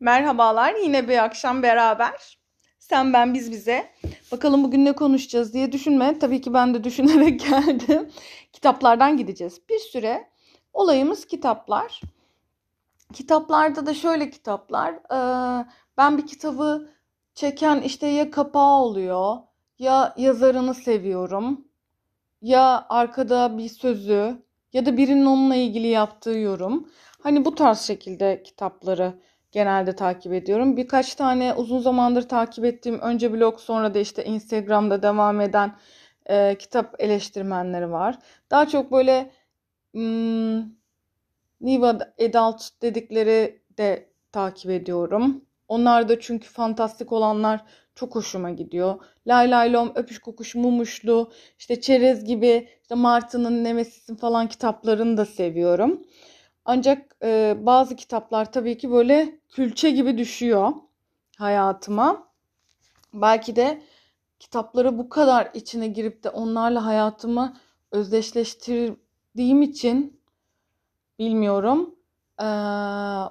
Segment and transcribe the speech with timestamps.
[0.00, 2.38] Merhabalar, yine bir akşam beraber.
[2.78, 3.90] Sen ben biz bize.
[4.32, 6.18] Bakalım bugün ne konuşacağız diye düşünme.
[6.18, 8.10] Tabii ki ben de düşünerek geldim.
[8.52, 9.60] Kitaplardan gideceğiz.
[9.68, 10.28] Bir süre
[10.72, 12.00] olayımız kitaplar.
[13.12, 14.94] Kitaplarda da şöyle kitaplar.
[14.94, 15.66] Ee,
[15.96, 16.90] ben bir kitabı
[17.34, 19.36] çeken işte ya kapağı oluyor
[19.78, 21.64] ya yazarını seviyorum
[22.42, 26.88] ya arkada bir sözü ya da birinin onunla ilgili yaptığı yorum.
[27.22, 29.14] Hani bu tarz şekilde kitapları
[29.52, 30.76] genelde takip ediyorum.
[30.76, 35.76] Birkaç tane uzun zamandır takip ettiğim önce blog sonra da işte Instagram'da devam eden
[36.26, 38.18] e, kitap eleştirmenleri var.
[38.50, 39.30] Daha çok böyle
[39.92, 40.58] hmm,
[41.60, 45.44] New Adult dedikleri de takip ediyorum.
[45.68, 48.94] Onlar da çünkü fantastik olanlar çok hoşuma gidiyor.
[49.26, 55.26] Lay lay lom, öpüş kokuş, mumuşlu, işte çerez gibi, işte Martı'nın Nemesis'in falan kitaplarını da
[55.26, 56.02] seviyorum.
[56.70, 60.72] Ancak e, bazı kitaplar tabii ki böyle külçe gibi düşüyor
[61.38, 62.28] hayatıma.
[63.14, 63.82] Belki de
[64.38, 67.56] kitapları bu kadar içine girip de onlarla hayatımı
[67.90, 70.20] özdeşleştirdiğim için
[71.18, 71.94] bilmiyorum.
[72.40, 72.44] Ee,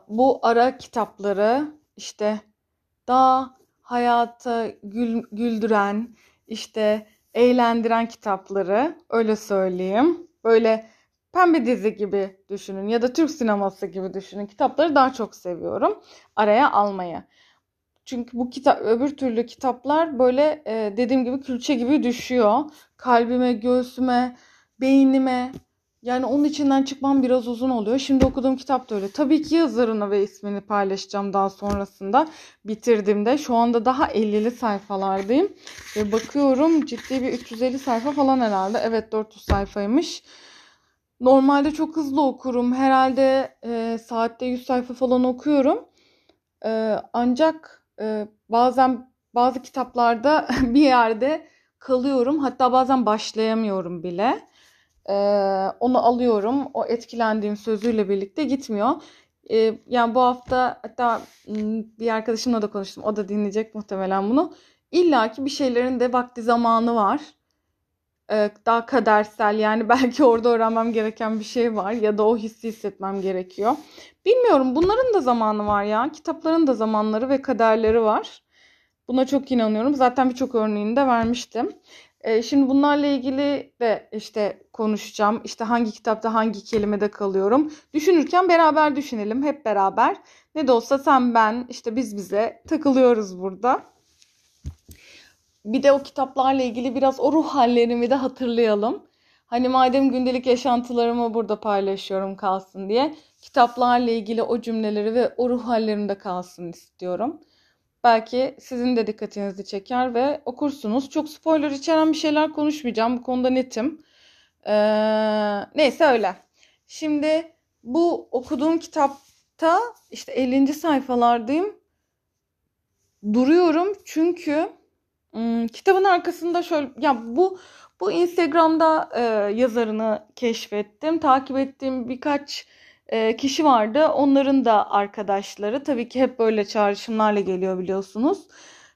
[0.07, 2.41] bu ara kitapları işte
[3.07, 6.15] daha hayata gül, güldüren,
[6.47, 10.27] işte eğlendiren kitapları öyle söyleyeyim.
[10.43, 10.96] Böyle
[11.37, 14.45] pembe dizi gibi düşünün ya da Türk sineması gibi düşünün.
[14.45, 15.99] Kitapları daha çok seviyorum
[16.35, 17.23] araya almayı.
[18.05, 22.63] Çünkü bu kitap öbür türlü kitaplar böyle e, dediğim gibi külçe gibi düşüyor.
[22.97, 24.37] Kalbime, göğsüme,
[24.81, 25.51] beynime.
[26.01, 27.99] Yani onun içinden çıkmam biraz uzun oluyor.
[27.99, 29.11] Şimdi okuduğum kitap da öyle.
[29.11, 32.27] Tabii ki yazarını ve ismini paylaşacağım daha sonrasında
[32.65, 33.37] bitirdiğimde.
[33.37, 35.49] Şu anda daha 50'li sayfalardayım.
[35.97, 38.81] Ve bakıyorum ciddi bir 350 sayfa falan herhalde.
[38.83, 40.23] Evet 400 sayfaymış.
[41.19, 42.73] Normalde çok hızlı okurum.
[42.73, 45.85] Herhalde e, saatte 100 sayfa falan okuyorum.
[46.65, 51.47] E, ancak e, bazen bazı kitaplarda bir yerde
[51.79, 52.39] kalıyorum.
[52.39, 54.39] Hatta bazen başlayamıyorum bile.
[55.09, 55.13] E,
[55.79, 56.67] onu alıyorum.
[56.73, 58.89] O etkilendiğim sözüyle birlikte gitmiyor.
[59.51, 61.21] E, yani bu hafta hatta
[61.99, 63.03] bir arkadaşımla da konuştum.
[63.03, 64.53] O da dinleyecek muhtemelen bunu.
[64.91, 67.21] İlla ki bir şeylerin de vakti zamanı var
[68.65, 73.21] daha kadersel yani belki orada öğrenmem gereken bir şey var ya da o hissi hissetmem
[73.21, 73.75] gerekiyor.
[74.25, 76.11] Bilmiyorum bunların da zamanı var ya.
[76.13, 78.43] Kitapların da zamanları ve kaderleri var.
[79.07, 79.95] Buna çok inanıyorum.
[79.95, 81.71] Zaten birçok örneğini de vermiştim.
[82.21, 85.41] E, şimdi bunlarla ilgili de işte konuşacağım.
[85.43, 87.71] İşte hangi kitapta hangi kelimede kalıyorum.
[87.93, 90.17] Düşünürken beraber düşünelim hep beraber.
[90.55, 93.81] Ne de olsa sen ben işte biz bize takılıyoruz burada
[95.73, 99.03] bir de o kitaplarla ilgili biraz o ruh hallerimi de hatırlayalım.
[99.45, 105.67] Hani madem gündelik yaşantılarımı burada paylaşıyorum kalsın diye kitaplarla ilgili o cümleleri ve o ruh
[105.67, 107.41] hallerim de kalsın istiyorum.
[108.03, 111.09] Belki sizin de dikkatinizi çeker ve okursunuz.
[111.09, 113.17] Çok spoiler içeren bir şeyler konuşmayacağım.
[113.17, 114.01] Bu konuda netim.
[114.67, 114.73] Ee,
[115.75, 116.35] neyse öyle.
[116.87, 117.51] Şimdi
[117.83, 119.79] bu okuduğum kitapta
[120.11, 120.73] işte 50.
[120.73, 121.75] sayfalardayım.
[123.33, 124.69] Duruyorum çünkü
[125.33, 127.59] Hmm, kitabın arkasında şöyle ya bu
[127.99, 129.21] bu Instagram'da e,
[129.53, 131.19] yazarını keşfettim.
[131.19, 132.67] Takip ettiğim birkaç
[133.07, 134.07] e, kişi vardı.
[134.07, 135.83] Onların da arkadaşları.
[135.83, 138.47] Tabii ki hep böyle çağrışımlarla geliyor biliyorsunuz.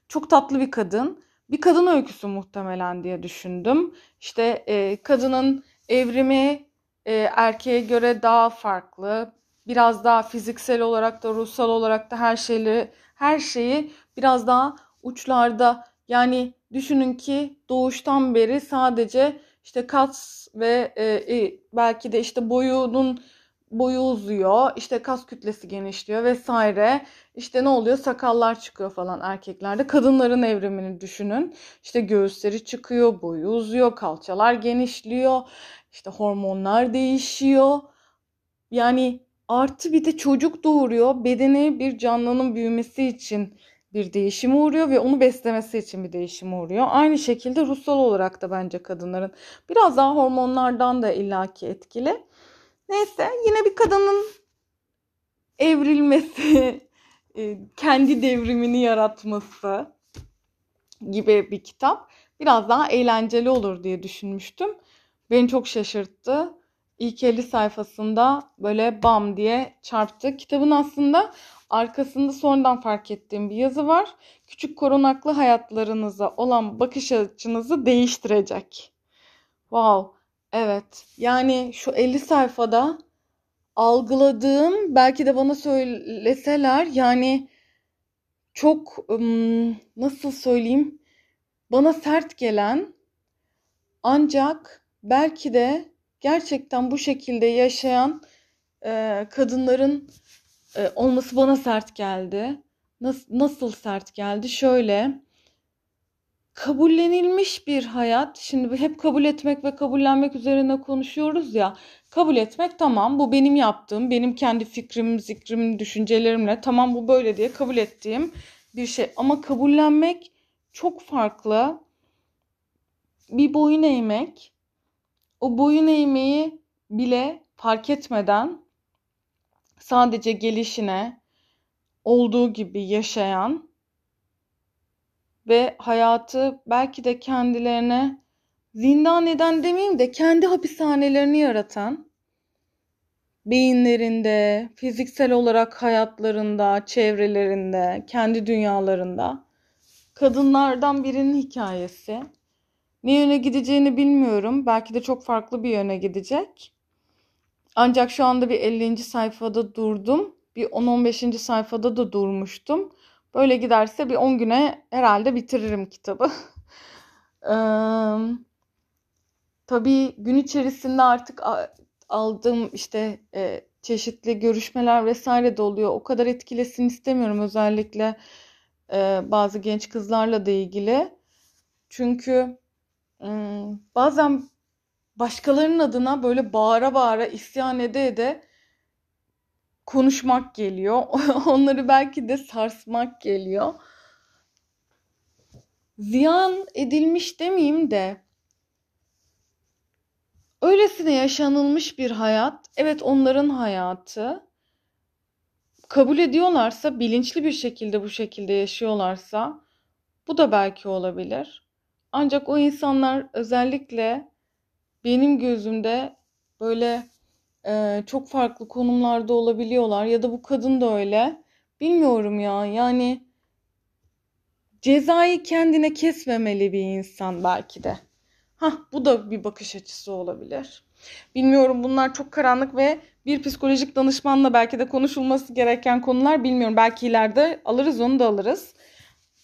[0.08, 1.24] Çok tatlı bir kadın.
[1.50, 3.94] Bir kadın öyküsü muhtemelen diye düşündüm.
[4.20, 6.66] İşte e, kadının evrimi
[7.06, 9.32] e, erkeğe göre daha farklı.
[9.66, 15.91] Biraz daha fiziksel olarak da ruhsal olarak da her şeyleri her şeyi biraz daha uçlarda
[16.08, 23.20] yani düşünün ki doğuştan beri sadece işte kas ve e, e, belki de işte boyunun
[23.72, 27.06] boyu uzuyor, işte kas kütlesi genişliyor vesaire.
[27.34, 27.96] İşte ne oluyor?
[27.96, 29.86] Sakallar çıkıyor falan erkeklerde.
[29.86, 31.54] Kadınların evrimini düşünün.
[31.82, 35.40] İşte göğüsleri çıkıyor, boyu uzuyor, kalçalar genişliyor.
[35.92, 37.80] İşte hormonlar değişiyor.
[38.70, 41.24] Yani artı bir de çocuk doğuruyor.
[41.24, 43.54] Bedeni bir canlının büyümesi için
[43.94, 46.86] bir değişime uğruyor ve onu beslemesi için bir değişime uğruyor.
[46.90, 49.32] Aynı şekilde ruhsal olarak da bence kadınların
[49.70, 52.24] biraz daha hormonlardan da illaki etkili.
[52.88, 54.26] Neyse yine bir kadının
[55.58, 56.80] evrilmesi,
[57.36, 59.86] e, kendi devrimini yaratması
[61.10, 62.10] gibi bir kitap.
[62.40, 64.70] Biraz daha eğlenceli olur diye düşünmüştüm.
[65.30, 66.54] Beni çok şaşırttı.
[66.98, 70.36] İlk 50 sayfasında böyle bam diye çarptı.
[70.36, 71.32] Kitabın aslında
[71.72, 74.14] Arkasında sonradan fark ettiğim bir yazı var.
[74.46, 78.92] Küçük korunaklı hayatlarınıza olan bakış açınızı değiştirecek.
[79.60, 80.18] Wow.
[80.52, 81.06] Evet.
[81.16, 82.98] Yani şu 50 sayfada
[83.76, 87.48] algıladığım belki de bana söyleseler yani
[88.54, 88.98] çok
[89.96, 90.98] nasıl söyleyeyim
[91.70, 92.94] bana sert gelen
[94.02, 95.84] ancak belki de
[96.20, 98.22] gerçekten bu şekilde yaşayan
[98.84, 100.08] e, kadınların
[100.76, 102.62] e, olması bana sert geldi.
[103.00, 104.48] Nasıl, nasıl sert geldi?
[104.48, 105.22] Şöyle
[106.54, 108.38] kabullenilmiş bir hayat.
[108.38, 111.76] Şimdi hep kabul etmek ve kabullenmek üzerine konuşuyoruz ya.
[112.10, 117.52] Kabul etmek tamam bu benim yaptığım, benim kendi fikrim, zikrim, düşüncelerimle tamam bu böyle diye
[117.52, 118.32] kabul ettiğim
[118.76, 119.12] bir şey.
[119.16, 120.32] Ama kabullenmek
[120.72, 121.80] çok farklı.
[123.30, 124.52] Bir boyun eğmek,
[125.40, 128.58] o boyun eğmeyi bile fark etmeden
[129.82, 131.20] sadece gelişine
[132.04, 133.70] olduğu gibi yaşayan
[135.48, 138.22] ve hayatı belki de kendilerine
[138.74, 142.12] zindan eden demeyeyim de kendi hapishanelerini yaratan
[143.46, 149.44] beyinlerinde, fiziksel olarak hayatlarında, çevrelerinde, kendi dünyalarında
[150.14, 152.20] kadınlardan birinin hikayesi.
[153.02, 154.66] Ne yöne gideceğini bilmiyorum.
[154.66, 156.71] Belki de çok farklı bir yöne gidecek.
[157.76, 158.96] Ancak şu anda bir 50.
[158.96, 160.34] sayfada durdum.
[160.56, 161.38] Bir 10-15.
[161.38, 162.92] sayfada da durmuştum.
[163.34, 166.30] Böyle giderse bir 10 güne herhalde bitiririm kitabı.
[169.66, 171.42] tabii gün içerisinde artık
[172.08, 175.90] aldığım işte e, çeşitli görüşmeler vesaire de oluyor.
[175.90, 178.16] O kadar etkilesin istemiyorum özellikle
[178.92, 181.08] e, bazı genç kızlarla da ilgili.
[181.88, 182.58] Çünkü
[183.94, 184.48] bazen
[185.16, 188.42] başkalarının adına böyle bağıra bağıra isyan ede ede
[189.86, 191.02] konuşmak geliyor.
[191.46, 193.74] Onları belki de sarsmak geliyor.
[195.98, 198.20] Ziyan edilmiş demeyeyim de
[200.62, 202.66] öylesine yaşanılmış bir hayat.
[202.76, 204.46] Evet onların hayatı.
[205.88, 209.60] Kabul ediyorlarsa, bilinçli bir şekilde bu şekilde yaşıyorlarsa
[210.28, 211.66] bu da belki olabilir.
[212.12, 214.31] Ancak o insanlar özellikle
[215.04, 216.16] benim gözümde
[216.60, 217.06] böyle
[217.66, 221.42] e, çok farklı konumlarda olabiliyorlar ya da bu kadın da öyle.
[221.80, 223.26] Bilmiyorum ya yani
[224.82, 227.98] cezayı kendine kesmemeli bir insan belki de.
[228.56, 230.84] Hah bu da bir bakış açısı olabilir.
[231.34, 236.76] Bilmiyorum bunlar çok karanlık ve bir psikolojik danışmanla belki de konuşulması gereken konular bilmiyorum.
[236.76, 238.74] Belki ileride alırız onu da alırız.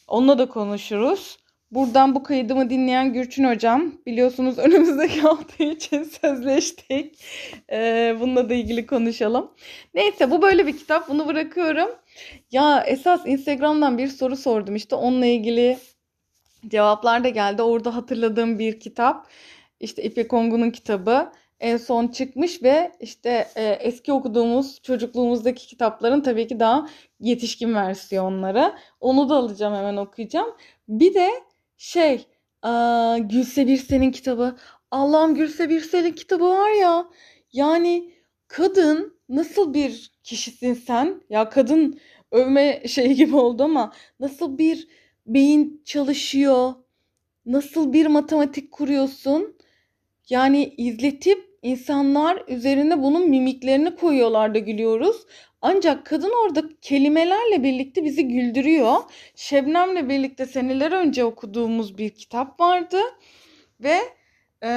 [0.09, 1.39] Onunla da konuşuruz.
[1.71, 7.25] Buradan bu kaydımı dinleyen Gürçün Hocam biliyorsunuz önümüzdeki hafta için sözleştik.
[7.73, 9.51] Ee, bununla da ilgili konuşalım.
[9.95, 11.91] Neyse bu böyle bir kitap bunu bırakıyorum.
[12.53, 15.79] Ya esas Instagram'dan bir soru sordum işte onunla ilgili
[16.69, 17.63] cevaplar da geldi.
[17.63, 19.27] Orada hatırladığım bir kitap
[19.81, 26.47] işte İpek Ongun'un kitabı en son çıkmış ve işte e, eski okuduğumuz çocukluğumuzdaki kitapların tabii
[26.47, 26.89] ki daha
[27.21, 28.75] yetişkin versiyonları.
[29.01, 30.49] Onu da alacağım hemen okuyacağım.
[30.89, 31.31] Bir de
[31.79, 32.27] şey
[32.63, 34.57] aa, Gülse Birsel'in kitabı.
[34.91, 37.09] Allah'ım Gülse Birsel'in kitabı var ya.
[37.53, 38.13] Yani
[38.49, 41.23] kadın nasıl bir kişisin sen?
[41.31, 42.01] Ya kadın
[42.33, 44.89] övme şeyi gibi oldu ama nasıl bir
[45.27, 46.75] beyin çalışıyor?
[47.47, 49.57] Nasıl bir matematik kuruyorsun?
[50.29, 55.27] Yani izletip insanlar üzerine bunun mimiklerini koyuyorlar da gülüyoruz.
[55.63, 58.97] Ancak kadın orada kelimelerle birlikte bizi güldürüyor.
[59.35, 62.99] Şebnem'le birlikte seneler önce okuduğumuz bir kitap vardı.
[63.81, 63.99] Ve
[64.63, 64.71] e,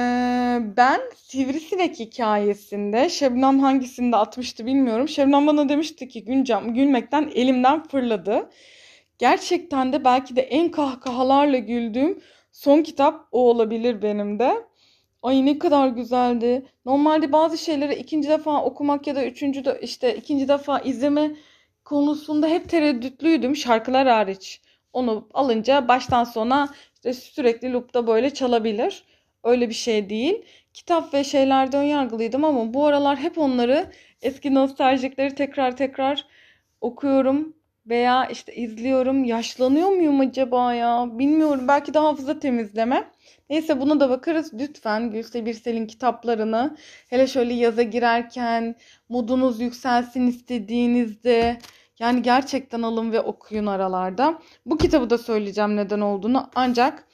[0.76, 5.08] ben Sivrisinek hikayesinde Şebnem hangisinde atmıştı bilmiyorum.
[5.08, 8.50] Şebnem bana demişti ki Güncam gülmekten elimden fırladı.
[9.18, 12.20] Gerçekten de belki de en kahkahalarla güldüğüm
[12.52, 14.71] son kitap o olabilir benim de.
[15.22, 16.66] Ay ne kadar güzeldi.
[16.84, 21.36] Normalde bazı şeyleri ikinci defa okumak ya da üçüncü de işte ikinci defa izleme
[21.84, 24.60] konusunda hep tereddütlüydüm şarkılar hariç.
[24.92, 29.04] Onu alınca baştan sona işte sürekli loop'ta böyle çalabilir.
[29.44, 30.44] Öyle bir şey değil.
[30.74, 36.26] Kitap ve şeylerde önyargılıydım ama bu aralar hep onları eski nostaljikleri tekrar tekrar
[36.80, 37.54] okuyorum
[37.86, 39.24] veya işte izliyorum.
[39.24, 41.06] Yaşlanıyor muyum acaba ya?
[41.12, 41.68] Bilmiyorum.
[41.68, 43.10] Belki de hafıza temizleme.
[43.50, 44.54] Neyse buna da bakarız.
[44.54, 46.76] Lütfen Gülse Birsel'in kitaplarını
[47.10, 48.74] hele şöyle yaza girerken
[49.08, 51.58] modunuz yükselsin istediğinizde
[51.98, 54.38] yani gerçekten alın ve okuyun aralarda.
[54.66, 57.06] Bu kitabı da söyleyeceğim neden olduğunu ancak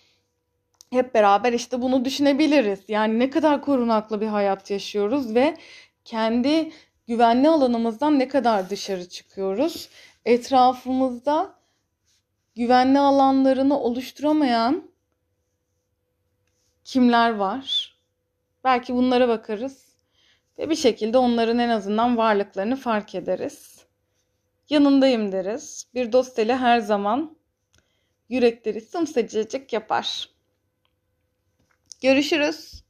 [0.90, 2.80] hep beraber işte bunu düşünebiliriz.
[2.88, 5.56] Yani ne kadar korunaklı bir hayat yaşıyoruz ve
[6.04, 6.72] kendi
[7.08, 9.88] güvenli alanımızdan ne kadar dışarı çıkıyoruz.
[10.28, 11.54] Etrafımızda
[12.56, 14.90] güvenli alanlarını oluşturamayan
[16.84, 17.96] kimler var?
[18.64, 19.96] Belki bunlara bakarız
[20.58, 23.84] ve bir şekilde onların en azından varlıklarını fark ederiz.
[24.68, 25.86] yanındayım deriz.
[25.94, 27.36] Bir dost eli her zaman
[28.28, 30.30] yürekleri sımsıcacık yapar.
[32.02, 32.84] Görüşürüz.